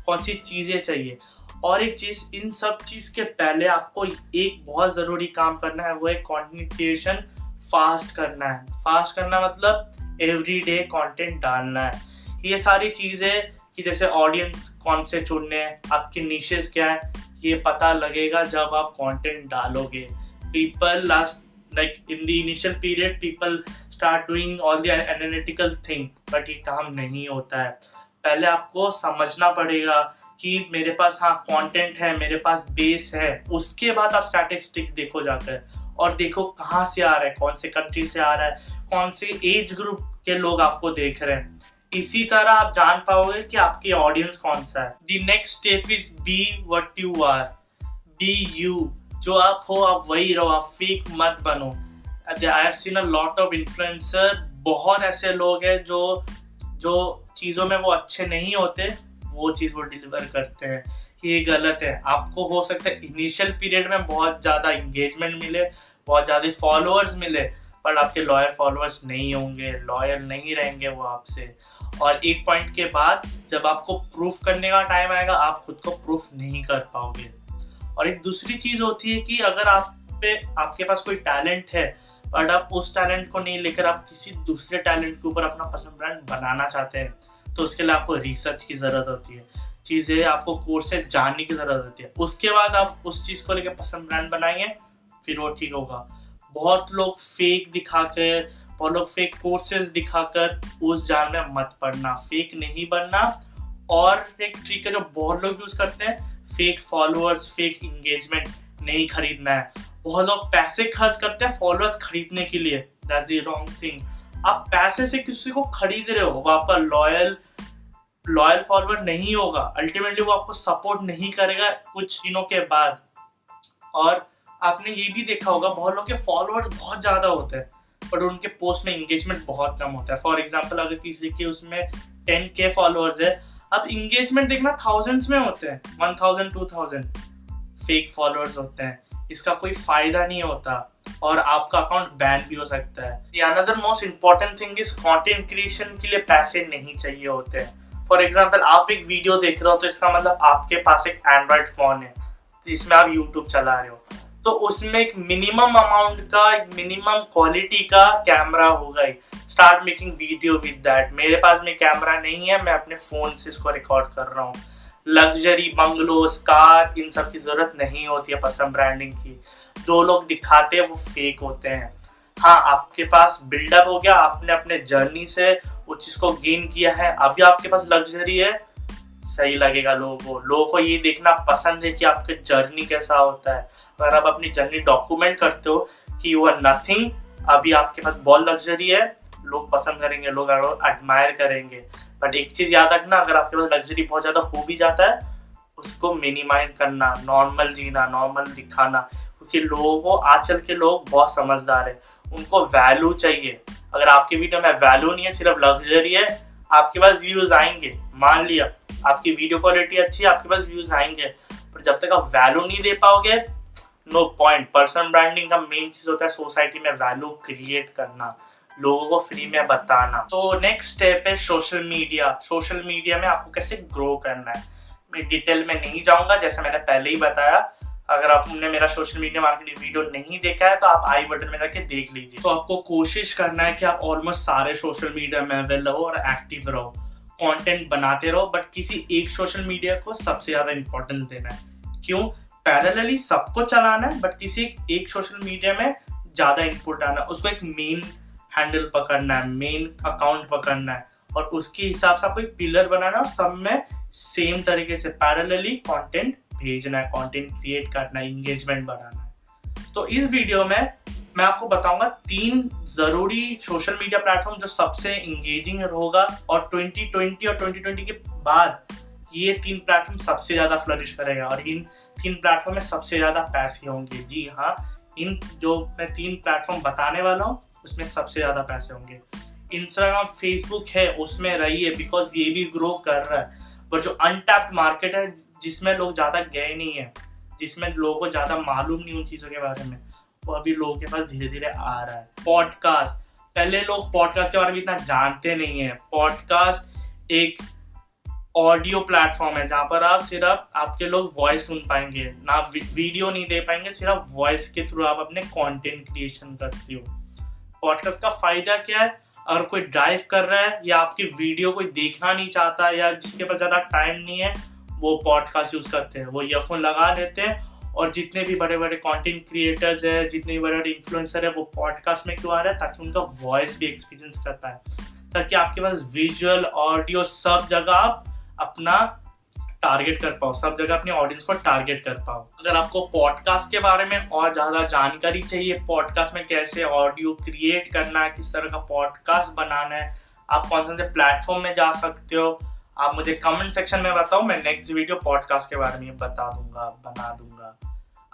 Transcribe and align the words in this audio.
कौन 0.07 0.19
सी 0.19 0.35
चीज़ें 0.35 0.79
चाहिए। 0.79 1.19
और 1.65 1.83
एक 1.83 1.99
चीज़, 1.99 2.37
इन 2.37 2.51
सब 2.51 2.79
चीज़ 2.87 3.15
के 3.15 3.23
पहले 3.23 3.67
आपको 3.67 4.05
एक 4.05 4.61
बहुत 4.67 4.95
ज़रूरी 4.95 5.27
काम 5.27 5.57
करना 5.57 5.83
है, 5.83 5.95
वो 5.95 6.09
है 6.09 6.15
कॉन्टिनिकेशन 6.15 7.25
फास्ट 7.73 8.17
करना 8.17 8.47
है। 8.47 8.65
फास्ट 8.73 9.17
करना 9.17 9.41
मतलब 9.41 10.19
एवरी 10.21 10.61
डे 10.61 10.79
कॉन्टेंट 10.79 11.41
डालना 11.43 11.85
है। 11.85 12.01
ये 12.45 12.59
सारी 12.59 12.89
चीज़ें 12.91 13.51
कि 13.77 13.83
जैसे 13.83 14.07
ऑडियंस 14.07 14.69
कौन 14.83 15.05
से 15.05 15.21
चुनने 15.21 15.57
हैं 15.57 15.81
आपके 15.93 16.21
निशेस 16.21 16.71
क्या 16.73 16.91
है, 16.91 17.13
ये 17.45 17.55
पता 17.67 17.93
लगेगा 17.93 18.43
जब 18.45 18.75
आप 18.75 18.93
कंटेंट 18.97 19.47
डालोगे। 19.51 20.07
People 20.45 21.03
last 21.07 21.43
like 21.73 21.97
in 22.11 22.25
the 22.27 22.31
initial 22.31 22.75
period 22.75 23.21
people 23.21 23.63
start 23.91 24.27
doing 24.29 24.61
all 24.61 24.83
the 24.83 24.87
analytical 24.87 25.75
thing 25.89 26.09
but 26.33 26.49
ये 26.49 26.55
काम 26.67 26.95
नहीं 26.95 27.27
होता 27.29 27.63
है। 27.63 27.71
पहले 28.25 28.47
आपको 28.47 28.91
समझना 28.93 29.51
पड़ेगा 29.53 30.01
कि 30.41 30.59
मेरे 30.73 30.91
पास 30.91 31.19
हाँ 31.23 31.35
कंटेंट 31.51 31.99
है, 31.99 32.17
मेरे 32.19 32.37
पास 32.37 32.67
बेस 32.71 33.11
है, 33.15 33.45
उसके 33.53 33.93
बाद 33.93 34.15
आप 34.15 34.25
स्टैटिस्टिक 34.27 34.93
देखो 34.95 35.23
जाकर। 35.23 35.63
और 35.99 36.15
देखो 36.17 36.45
कहाँ 36.59 36.87
से 36.87 37.03
आ 37.03 37.11
रहा 37.11 37.25
है, 37.25 37.35
कौन 37.39 37.55
से 37.55 37.69
कंट्री 37.69 38.05
से 38.05 38.21
आ 38.21 38.35
रहा 38.35 38.47
है, 38.47 38.83
कौन 38.91 39.11
से 39.11 39.27
एज 39.49 39.75
ग्रुप 39.75 39.99
के 40.27 40.39
लोग 40.39 40.61
आपको 40.61 40.91
देख 40.91 41.23
रहे 41.23 41.37
हैं। 41.37 41.61
इसी 41.95 42.25
तरह 42.25 42.51
आप 42.53 42.73
जान 42.77 43.03
पाओगे 43.07 43.43
कि 43.43 43.57
आपकी 43.59 43.93
ऑडियंस 43.93 44.37
कौन 44.39 44.65
सा 44.65 44.83
है। 44.83 44.89
The 45.03 45.25
next 45.25 45.59
step 45.59 45.91
is 45.91 46.13
be 46.23 46.65
what 46.67 47.01
you 47.01 47.23
are 47.25 47.43
be 48.19 48.35
you 48.57 48.91
जो 49.23 49.35
आप 49.35 49.65
हो, 49.69 49.83
आप 49.83 50.05
वही 50.09 50.33
रहो, 50.35 50.47
आप 50.47 50.63
फेक 50.75 51.05
मत 51.13 51.37
बनो। 51.43 51.71
I 52.29 52.63
have 52.65 52.73
seen 52.73 52.97
a 52.97 53.03
lot 53.03 53.41
of 53.41 53.55
influencer 53.55 54.35
बहुत 54.65 55.03
ऐसे 55.03 55.33
लोग 55.35 55.65
हैं 55.65 55.83
जो 55.85 56.25
जो 56.79 57.25
चीज़ों 57.37 57.65
में 57.67 57.77
वो 57.77 57.91
अच्छे 57.91 58.27
नहीं 58.27 58.55
होते, 58.55 58.89
वो 59.27 59.51
चीज़ 59.53 59.75
वो 59.75 59.83
डिलीवर 59.83 60.25
करते 60.33 60.67
हैं। 60.67 60.83
ये 61.25 61.41
गलत 61.45 61.79
है। 61.83 62.01
आपको 62.07 62.47
हो 62.49 62.63
सकता 62.63 62.89
है 62.91 63.01
इनिशियल 63.05 63.53
पीरियड 63.61 63.91
में 63.91 64.07
बहुत 64.07 64.41
ज़्यादा 64.43 64.71
इंगेजमेंट 64.73 65.43
मिले, 65.43 65.63
बहुत 66.09 66.25
ज़्यादा 66.25 66.51
फॉलोअर्स 66.61 67.17
मिले 67.19 67.43
पर 67.85 67.99
आपके 67.99 68.21
लॉयल 68.21 68.53
फॉलोअर्स 68.53 69.01
नहीं 69.05 69.33
होंगे 69.35 69.73
लॉयल 69.83 70.23
नहीं 70.23 70.55
रहेंगे 70.57 70.89
वो 70.89 71.03
आपसे। 71.05 71.43
और 72.03 72.21
एक 72.27 72.45
पॉइंट 72.47 72.75
के 72.75 72.85
बाद 72.91 73.29
जब 73.51 73.67
आपको 73.67 73.99
प्रूफ 74.15 74.39
करने 74.45 74.71
का 74.71 74.83
टाइम 74.83 75.13
आएगा, 75.13 75.33
आप 75.35 75.63
खुद 75.67 75.81
को 75.85 75.91
प्रूफ 75.97 76.29
नहीं 76.35 76.63
कर 76.65 76.79
पाओगे। 76.95 77.31
और 77.99 78.09
एक 78.09 78.23
दूसरी 78.23 78.55
चीज़ 78.57 78.83
होती 78.83 79.13
है 79.13 79.21
कि 79.21 79.39
अगर 79.41 79.69
आप 79.69 79.95
पे, 80.21 80.35
आपके 80.59 80.85
पास 80.85 81.01
कोई 81.01 81.17
टैलेंट 81.17 81.71
है 81.75 81.87
बट 82.25 82.51
आप 82.51 82.69
उस 82.73 82.95
टैलेंट 82.95 83.31
को 83.31 83.39
नहीं 83.39 83.59
लेकर 83.59 83.87
आप 83.87 84.07
किसी 84.09 84.31
दूसरे 84.47 84.79
टैलेंट 84.79 85.15
के 85.15 85.29
ऊपर 85.29 85.45
अपना 85.45 85.65
पर्सनल 85.65 85.99
ब्रांड 85.99 86.21
बनाना 86.31 86.69
चाहते 86.69 86.99
हैं 86.99 87.55
तो 87.57 87.63
उसके 87.63 87.83
लिए 87.83 87.95
आपको 87.95 88.15
रिसर्च 88.17 88.65
की 88.65 88.75
ज़रूरत 88.75 89.09
होती 89.09 89.35
है। 89.35 89.73
चीज़ें 89.87 90.25
आपको 90.25 90.57
कोर्स 90.57 90.91
से 90.91 91.03
जानने 91.05 91.45
की 91.45 91.55
ज़रूरत 91.55 91.85
होती 91.85 92.03
है। 92.03 92.13
उसके 92.19 92.51
बाद 92.51 92.77
आप 92.77 93.03
उस 93.07 93.27
चीज़ 93.27 93.45
को 93.47 93.55
लेकर 93.55 93.75
पसंद 93.75 94.07
ब्रांड 94.09 94.31
बनाएँगे, 94.31 94.69
फिर 95.27 95.39
वो 95.39 95.49
ठीक 95.51 95.75
होगा। 95.75 96.07
बहुत 96.55 96.93
लोग 96.93 97.19
फेक 97.19 97.71
दिखाकर 97.73 98.49
और 98.81 99.05
फेक 99.05 99.35
कोर्सेज 99.35 99.89
दिखाकर 99.89 100.61
उस 100.83 101.07
जाल 101.09 101.33
में 101.33 101.55
मत 101.55 101.77
पड़ना। 101.81 102.15
फेक 102.21 102.51
नहीं 102.55 102.87
बनना। 102.89 103.23
और 103.91 104.25
एक 104.43 104.57
ट्रिक 104.57 104.87
है 104.87 104.93
जो 104.93 105.01
बहुत 105.15 105.45
लोग 105.45 105.61
यूज़ 105.61 105.77
करते 105.79 106.05
हैं। 106.05 106.47
फेक 106.49 106.81
फॉलोअर्स 106.81 107.51
फेक 107.53 107.79
इंगेजमेंट 107.85 108.49
नहीं 108.83 109.07
खरीदना 109.09 109.51
है। 109.51 109.73
बहुत 110.05 110.29
लोग 110.29 110.47
पैसे 110.49 110.85
खर्च 110.85 111.17
करते 111.17 111.45
हैं 111.45 111.59
फॉलोअर्स 111.59 111.99
खरीदने 112.03 112.45
के 112.45 112.59
लिए। 112.59 112.79
दैट्स 113.07 113.27
द 113.27 113.43
रॉन्ग 113.47 113.69
थिंग 113.83 114.01
आप 114.47 114.67
पैसे 114.71 115.07
से 115.07 115.19
किसी 115.19 115.51
को 115.51 115.63
खरीद 115.75 116.11
रहे 116.11 116.25
हो 116.25 116.31
वो 116.31 116.51
आपका 116.51 116.77
लॉयल 116.77 117.37
लॉयल 118.27 118.63
फॉलोअर 118.63 119.03
नहीं 119.03 119.35
होगा। 119.37 119.61
अल्टीमेटली 119.79 120.25
वो 120.25 120.33
आपको 120.33 120.53
सपोर्ट 120.53 121.03
नहीं 121.03 121.31
करेगा 121.33 121.71
कुछ 121.93 122.21
दिनों 122.21 122.43
के 122.43 122.61
बाद। 122.67 122.99
और 123.95 124.27
आपने 124.63 124.91
ये 124.91 125.09
भी 125.13 125.23
देखा 125.23 125.51
होगा, 125.51 125.69
बहुत 125.69 125.95
लोग 125.95 126.07
के 126.07 126.15
फॉलोअर्स 126.17 126.67
बहुत 126.69 127.01
ज़्यादा 127.01 127.29
होते 127.29 127.57
हैं। 127.57 127.71
पर 128.15 128.23
उनके 128.23 128.49
पोस्ट 128.61 128.87
में 128.87 128.97
इंगेजमेंट 128.97 129.45
बहुत 129.47 129.79
कम 129.81 129.91
होता 129.91 130.15
है। 130.15 130.21
फॉर 130.21 130.41
एग्ज़ाम्पल 130.41 130.79
अगर 130.79 130.95
किसी 130.97 131.31
के 131.31 131.45
उसमें 131.47 131.81
टेन 132.27 132.47
के 132.57 132.69
फॉलोअर्स 132.71 133.21
है, 133.21 133.31
अब 133.73 133.87
इंगेजमेंट 133.91 134.49
देखना 134.49 134.77
थाउजेंड्स 134.85 135.31
में 135.31 135.39
होते 135.39 135.69
हैं 135.69 135.81
one 136.01 136.15
thousand 136.21 136.53
two 136.53 136.65
thousand 136.67 137.05
fake 137.87 138.11
followers 138.13 138.59
होते 138.59 138.83
हैं। 138.83 139.27
इसका 139.31 139.55
कोई 139.55 139.73
फ़ायदा 139.75 140.27
नहीं 140.27 140.43
होता 140.43 140.73
और 141.23 141.39
आपका 141.39 141.79
अकाउंट 141.79 142.13
बैन 142.19 142.45
भी 142.49 142.55
हो 142.57 142.65
सकता 142.65 143.03
है। 143.03 143.41
Another 143.43 143.77
most 143.79 144.05
important 144.05 144.61
thing 144.61 144.79
is 144.81 144.95
content 144.97 145.49
creation 145.49 145.99
के 146.03 146.09
लिए 146.09 146.19
पैसे 146.29 146.67
नहीं 146.67 146.95
चाहिए 146.97 147.27
होते 147.27 147.59
हैं। 147.59 148.07
फॉर 148.09 148.23
एग्ज़ाम्पल 148.23 148.61
आप 148.69 148.91
एक 148.91 149.07
वीडियो 149.07 149.37
देख 149.39 149.63
रहे 149.63 149.73
हो 149.73 149.79
तो 149.79 149.87
इसका 149.87 150.13
मतलब 150.15 150.39
आपके 150.45 150.77
पास 150.83 151.07
एक 151.07 151.21
एंड्रॉइड 151.29 151.67
फ़ोन 151.69 152.03
है, 152.03 152.13
जिसमें 152.67 152.97
आप 152.97 153.11
यूट्यूब 153.11 153.47
चला 153.47 153.75
रहे 153.75 153.89
हो। 153.89 154.05
तो 154.45 154.51
उसमें 154.69 154.99
एक 155.01 155.13
मिनिमम 155.19 155.75
अमाउंट 155.77 156.21
का, 156.31 156.53
एक 156.55 156.75
मिनिमम 156.77 157.19
क्वालिटी 157.33 157.83
का 157.85 158.05
कैमरा 158.27 158.67
होगा 158.67 159.03
ही 159.03 159.13
start 159.49 159.85
making 159.85 160.13
video 160.13 160.55
with 160.55 160.75
that 160.85 161.13
मेरे 161.15 161.37
पास 161.37 161.61
में 161.65 161.75
कैमरा 161.77 162.19
नहीं 162.21 162.49
है, 162.49 162.63
मैं 162.63 162.73
अपने 162.73 162.97
फ़ोन 162.97 163.31
से 163.31 163.51
इसको 163.51 163.71
रिकॉर्ड 163.71 164.07
कर 164.09 164.27
रहा 164.27 164.45
हूँ। 164.45 164.55
लग्जरी 165.07 165.69
बंगलोस 165.77 166.39
कार 166.43 166.95
इन 166.99 167.11
सब 167.11 167.31
की 167.33 167.39
ज़रूरत 167.39 167.73
नहीं 167.79 168.07
होती 168.07 168.33
है 168.33 168.41
पसंद 168.41 168.73
ब्रांडिंग 168.73 169.13
की। 169.13 169.41
जो 169.77 170.03
लोग 170.03 170.27
दिखाते 170.27 170.77
हैं, 170.77 170.87
वो 170.89 170.97
फेक 170.97 171.41
होते 171.41 171.69
हैं। 171.69 171.93
हाँ 172.37 172.57
आपके 172.67 173.05
पास 173.07 173.41
बिल्डअप 173.45 173.89
हो 173.89 173.99
गया, 173.99 174.15
आपने 174.15 174.53
अपने 174.53 174.79
जर्नी 174.89 175.27
से 175.27 175.53
उस 175.89 176.05
चीज़ 176.05 176.19
को 176.21 176.33
गेन 176.35 176.69
किया 176.69 176.93
है। 176.95 177.15
अभी 177.21 177.43
आपके 177.43 177.69
पास 177.69 177.87
लग्जरी 177.93 178.39
है 178.39 178.53
सही 179.25 179.57
लगेगा 179.57 179.95
लोगों 179.95 180.17
को। 180.17 180.39
लोगों 180.39 180.65
को 180.65 180.79
ये 180.79 180.97
देखना 180.99 181.33
पसंद 181.51 181.85
है 181.85 181.93
कि 181.93 182.05
आपके 182.05 182.35
जर्नी 182.35 182.87
कैसा 182.87 183.17
होता 183.17 183.55
है। 183.57 183.69
अगर 184.01 184.17
आप 184.17 184.27
अपनी 184.27 184.51
जर्नी 184.51 184.79
डॉक्यूमेंट 184.79 185.39
करते 185.39 185.71
हो 185.71 185.89
कि 186.23 186.33
यू 186.35 186.47
आर 186.47 186.61
नथिंग 186.63 187.11
अभी 187.49 187.73
आपके 187.73 188.03
पास 188.03 188.15
बहुत 188.15 188.49
लग्जरी 188.49 188.89
है, 188.89 189.17
लोग 189.45 189.71
पसंद 189.71 190.01
करेंगे, 190.01 190.31
लोग 190.31 190.51
एडमायर 190.51 191.31
करेंगे। 191.31 191.83
बट 192.23 192.35
एक 192.35 192.53
चीज़ 192.53 192.71
याद 192.71 192.93
रखना, 192.93 193.17
अगर 193.17 193.37
आपके 193.37 193.57
पास 193.57 193.69
लग्जरी 193.73 194.03
बहुत 194.03 194.23
ज़्यादा 194.23 194.41
हो 194.41 194.65
भी 194.67 194.77
जाता 194.77 195.07
है, 195.07 195.19
उसको 195.79 196.15
मिनिमाइज 196.15 196.71
करना 196.79 197.13
नॉर्मल 197.25 197.73
जीना 197.73 198.07
नॉर्मल 198.07 198.45
दिखाना। 198.45 199.01
क्योंकि 199.13 199.61
लोगों 199.61 200.01
को, 200.01 200.17
आजकल 200.17 200.59
के 200.59 200.75
लोग 200.75 201.11
बहुत 201.11 201.35
समझदार 201.35 201.89
है। 201.89 202.01
उनको 202.27 202.65
वैल्यू 202.67 203.13
चाहिए। 203.13 203.61
अगर 203.95 204.09
आपके 204.09 204.37
वीडियो 204.37 204.61
में 204.61 204.73
वैल्यू 204.73 205.13
नहीं 205.13 205.25
है, 205.25 205.31
सिर्फ़ 205.31 205.59
लग्जरी 205.59 206.15
है 206.15 206.44
आपके 206.71 207.01
पास 207.01 207.21
व्यूज़ 207.21 207.53
आएँगे, 207.55 207.93
मान 208.17 208.47
लिया, 208.47 208.65
आपकी 209.07 209.31
वीडियो 209.31 209.59
क्वालिटी 209.59 209.97
अच्छी 209.97 210.23
है, 210.23 210.29
आपके 210.31 210.49
पास 210.49 210.65
व्यूज़ 210.67 210.95
आएँगे, 210.95 211.27
पर 211.75 211.83
जब 211.83 211.99
तक 211.99 212.13
आप 212.13 212.31
वैल्यू 212.37 212.67
नहीं 212.67 212.81
दे 212.83 212.93
पाओगे 213.03 213.37
नो 214.13 214.25
पॉइंट 214.39 214.69
पर्सनल 214.71 215.09
ब्रांडिंग 215.09 215.51
का 215.51 215.59
मेन 215.59 215.89
चीज़ 215.89 216.11
होता 216.11 216.25
है 216.25 216.29
सोसाइटी 216.29 216.79
में 216.79 216.91
वैल्यू 216.93 217.29
क्रिएट 217.47 217.91
करना, 217.97 218.37
लोगों 218.79 219.09
को 219.09 219.19
फ्री 219.21 219.47
में 219.47 219.67
बताना. 219.67 220.19
तो 220.31 220.61
नेक्स्ट 220.61 220.95
स्टेप 220.95 221.25
है 221.27 221.37
सोशल 221.37 221.85
मीडिया 221.85 222.39
सोशल 222.43 222.83
मीडिया 222.87 223.19
में 223.19 223.27
आपको 223.29 223.51
कैसे 223.51 223.77
ग्रो 223.93 224.17
करना 224.17 224.51
है? 224.51 224.63
मैं 225.13 225.27
डिटेल 225.29 225.65
में 225.67 225.75
नहीं 225.75 226.03
जाऊँगा, 226.03 226.37
जैसे 226.37 226.63
मैंने 226.63 226.79
पहले 226.81 227.11
ही 227.11 227.17
बताया 227.17 227.61
अगर 228.09 228.31
आपने 228.31 228.69
मेरा 228.69 228.87
सोशल 228.87 229.21
मीडिया 229.21 229.43
मार्केटिंग 229.43 229.79
वीडियो 229.79 230.03
नहीं 230.11 230.39
देखा 230.41 230.69
है 230.69 230.77
तो 230.77 230.87
आप 230.87 231.05
आई 231.09 231.25
बटन 231.27 231.49
में 231.51 231.59
जाके 231.59 231.81
देख 231.87 232.13
लीजिए। 232.15 232.41
तो 232.43 232.49
आपको 232.49 232.77
कोशिश 232.89 233.33
करना 233.35 233.63
है 233.63 233.73
कि 233.73 233.87
आप 233.87 234.01
ऑलमोस्ट 234.05 234.41
सारे 234.41 234.75
सोशल 234.75 235.13
मीडिया 235.15 235.41
में 235.43 235.57
अवेल 235.57 235.85
रहो 235.85 236.05
और 236.07 236.19
एक्टिव 236.21 236.69
रहो। 236.69 236.93
कंटेंट 237.41 237.89
बनाते 237.91 238.31
रहो 238.31 238.47
बट 238.47 238.71
किसी 238.75 239.07
एक 239.13 239.31
सोशल 239.31 239.65
मीडिया 239.65 239.95
को 240.01 240.15
सबसे 240.15 240.53
ज़्यादा 240.53 240.73
इंपॉर्टेंस 240.73 241.23
देना 241.23 241.49
है। 241.49 242.03
क्यों? 242.07 242.23
पैरेलली 242.67 243.17
सबको 243.19 243.63
चलाना 243.65 244.07
है 244.07 244.21
बट 244.21 244.39
किसी 244.39 244.65
एक 244.91 245.09
सोशल 245.09 245.45
मीडिया 245.45 245.73
में 245.75 245.95
ज़्यादा 246.11 246.65
इनपुट 246.65 247.03
आना 247.03 247.23
उसको 247.31 247.49
एक 247.49 247.63
मेन 247.65 248.03
हैंडल 248.57 248.91
पकड़ना 248.95 249.35
है 249.35 249.49
मेन 249.49 249.91
अकाउंट 250.07 250.49
पकड़ना 250.51 250.93
है। 250.93 251.07
और 251.37 251.45
उसके 251.55 251.83
हिसाब 251.83 252.17
से 252.17 252.27
आपको 252.27 252.41
एक 252.41 252.55
पिलर 252.59 252.89
बनाना 252.89 253.17
है 253.17 253.23
और 253.23 253.29
सब 253.31 253.55
में 253.59 253.83
सेम 254.15 254.63
तरीके 254.63 254.97
से 254.97 255.09
पैरेलली 255.21 255.77
कंटेंट 255.89 256.37
भेजना 256.55 256.99
है 256.99 257.07
कंटेंट 257.07 257.51
क्रिएट 257.53 257.93
करना 257.93 258.21
है 258.21 258.31
इंगेजमेंट 258.31 258.87
बढ़ाना 258.87 259.23
है। 259.23 259.93
तो 259.95 260.07
इस 260.09 260.31
वीडियो 260.31 260.65
में 260.65 260.93
मैं 261.37 261.45
आपको 261.45 261.69
बताऊँगा 261.69 262.09
तीन 262.29 262.69
ज़रूरी 262.89 263.59
सोशल 263.63 263.97
मीडिया 264.01 264.19
प्लेटफॉर्म 264.21 264.59
जो 264.59 264.67
सबसे 264.67 265.15
इंगेजिंग 265.15 265.83
होगा 265.93 266.27
और 266.51 266.69
2020 266.75 267.47
और 267.49 267.57
2020 267.59 268.05
के 268.07 268.13
बाद 268.43 268.95
ये 269.35 269.53
तीन 269.65 269.79
प्लेटफॉर्म 269.79 270.19
सबसे 270.19 270.55
ज़्यादा 270.55 270.77
फ्लरिश 270.77 271.13
करेगा 271.13 271.47
और 271.47 271.61
इन 271.61 271.83
तीन 272.23 272.35
प्लेटफॉर्म 272.35 272.75
में 272.75 272.83
सबसे 272.83 273.17
ज़्यादा 273.17 273.41
पैसे 273.53 273.89
होंगे। 273.91 274.19
जी 274.19 274.49
हाँ 274.59 274.75
इन 275.19 275.39
जो 275.61 275.79
मैं 275.99 276.13
तीन 276.15 276.35
प्लेटफॉर्म 276.35 276.83
बताने 276.83 277.23
वाला 277.23 277.45
हूँ, 277.45 277.61
उसमें 277.85 278.05
सबसे 278.07 278.41
ज़्यादा 278.41 278.63
पैसे 278.63 278.95
होंगे। 278.95 279.19
इंस्टाग्राम 279.73 280.27
फेसबुक 280.33 280.89
है, 280.89 281.13
उसमें 281.15 281.57
रही 281.59 281.85
है 281.85 281.95
बिकॉज़ 281.97 282.39
ये 282.39 282.51
भी 282.51 282.65
ग्रो 282.75 282.93
कर 283.05 283.25
रहा 283.25 283.41
है। 283.41 283.89
पर 283.93 284.01
जो 284.01 284.11
अनटैप्ड 284.11 284.75
मार्केट 284.75 285.15
है 285.15 285.27
जिसमें 285.65 285.97
लोग 285.99 286.15
ज़्यादा 286.15 286.41
गए 286.41 286.75
नहीं 286.75 286.93
है, 286.93 287.13
जिसमें 287.61 287.89
लोगों 287.91 288.19
को 288.21 288.31
ज़्यादा 288.31 288.57
मालूम 288.61 289.03
नहीं 289.03 289.15
उन 289.15 289.25
चीज़ों 289.27 289.51
के 289.51 289.61
बारे 289.61 289.85
में, 289.85 289.99
वो 290.43 290.55
अभी 290.55 290.75
लोगों 290.75 290.95
के 290.95 291.07
पास 291.07 291.29
धीरे 291.29 291.49
धीरे 291.49 291.67
आ 291.69 292.03
रहा 292.03 292.17
है। 292.17 292.25
पॉडकास्ट 292.45 293.23
पहले 293.57 293.81
लोग 293.83 294.13
पॉडकास्ट 294.13 294.53
के 294.53 294.59
बारे 294.59 294.73
में 294.73 294.79
इतना 294.79 294.97
जानते 294.99 295.55
नहीं 295.57 295.81
है। 295.81 295.97
पॉडकास्ट 296.11 297.33
एक 297.33 297.63
ऑडियो 298.57 299.01
प्लेटफॉर्म 299.03 299.57
है, 299.57 299.67
जहाँ 299.67 299.85
पर 299.85 300.05
आप 300.05 300.21
सिर्फ़ 300.23 300.79
आपके 300.79 301.07
लोग 301.07 301.33
वॉइस 301.37 301.67
सुन 301.67 301.79
पाएँगे। 301.89 302.25
ना 302.25 302.59
वीडियो 302.75 303.31
नहीं 303.31 303.45
दे 303.47 303.61
पाएँगे, 303.61 303.91
सिर्फ़ 303.91 304.33
वॉइस 304.33 304.71
के 304.73 304.87
थ्रू 304.89 305.05
आप 305.07 305.21
अपने 305.21 305.41
कंटेंट 305.43 306.09
क्रिएशन 306.09 306.55
करते 306.57 306.95
हो। 306.95 307.01
पॉडकास्ट 307.83 308.21
का 308.23 308.31
फ़ायदा 308.33 308.77
क्या 308.79 309.01
है? 309.01 309.09
अगर 309.49 309.63
कोई 309.63 309.81
ड्राइव 309.81 310.21
कर 310.31 310.45
रहा 310.45 310.61
है 310.61 310.81
या 310.85 310.99
आपकी 310.99 311.25
वीडियो 311.39 311.73
कोई 311.73 311.85
देखना 311.95 312.33
नहीं 312.33 312.49
चाहता 312.51 312.89
या 312.91 313.11
जिसके 313.15 313.45
पास 313.45 313.57
ज़्यादा 313.57 313.79
टाइम 313.89 314.21
नहीं 314.21 314.39
है 314.39 314.53
वो 315.01 315.17
पॉडकास्ट 315.25 315.75
यूज़ 315.75 315.91
करते 315.93 316.19
हैं। 316.19 316.27
वो 316.27 316.43
ईयरफोन 316.43 316.81
लगा 316.81 317.13
लेते 317.15 317.43
हैं 317.43 317.93
और 317.95 318.11
जितने 318.11 318.43
भी 318.43 318.57
बड़े 318.57 318.79
बड़े 318.79 318.97
कंटेंट 318.97 319.49
क्रिएटर्स 319.49 320.05
है, 320.05 320.29
जितने 320.29 320.53
भी 320.53 320.59
बड़े 320.59 320.79
बड़े 320.79 320.91
इन्फ्लुएंसर 320.91 321.45
है, 321.45 321.51
वो 321.51 321.63
पॉडकास्ट 321.75 322.27
में 322.27 322.37
क्यों 322.37 322.57
आ 322.57 322.61
रहा 322.61 322.73
है? 322.73 322.79
ताकि 322.79 323.03
उनका 323.03 323.21
वॉइस 323.43 323.79
भी 323.79 323.87
एक्सपीरियंस 323.87 324.43
कर 324.47 324.53
पाए। 324.53 324.79
ताकि 325.35 325.57
आपके 325.57 325.81
पास 325.81 326.01
विजुअल 326.15 326.65
ऑडियो 326.65 327.25
सब 327.25 327.67
जगह 327.71 327.93
आप 327.93 328.25
अपना 328.61 329.21
टारगेट 329.83 330.21
कर 330.23 330.31
पाओ। 330.31 330.53
सब 330.53 330.77
जगह 330.79 330.95
अपने 330.95 331.13
ऑडियंस 331.13 331.45
को 331.45 331.53
टारगेट 331.53 332.05
कर 332.05 332.15
पाओ। 332.15 332.41
अगर 332.61 332.77
आपको 332.77 333.01
पॉडकास्ट 333.07 333.71
के 333.71 333.79
बारे 333.79 334.05
में 334.05 334.29
और 334.29 334.53
ज़्यादा 334.53 334.83
जानकारी 334.83 335.43
चाहिए 335.43 335.79
पॉडकास्ट 335.87 336.35
में 336.35 336.47
कैसे 336.47 336.83
ऑडियो 336.83 337.33
क्रिएट 337.35 337.93
करना 337.93 338.21
है, 338.21 338.31
किस 338.31 338.53
तरह 338.53 338.69
का 338.69 338.79
पॉडकास्ट 338.79 339.57
बनाना 339.57 339.97
है, 339.97 340.15
आप 340.49 340.67
कौन 340.67 340.97
से 340.97 341.03
प्लेटफॉर्म 341.03 341.63
में 341.63 341.75
जा 341.75 341.91
सकते 341.91 342.37
हो 342.37 342.59
आप 342.99 343.15
मुझे 343.15 343.33
कमेंट 343.35 343.71
सेक्शन 343.71 344.01
में 344.01 344.15
बताओ, 344.15 344.43
मैं 344.43 344.57
नेक्स्ट 344.65 344.93
वीडियो 344.93 345.17
पॉडकास्ट 345.25 345.71
के 345.71 345.77
बारे 345.77 345.99
में 346.01 346.17
बता 346.17 346.51
दूँगा, 346.51 346.85
बना 347.05 347.33
दूँगा। 347.35 347.79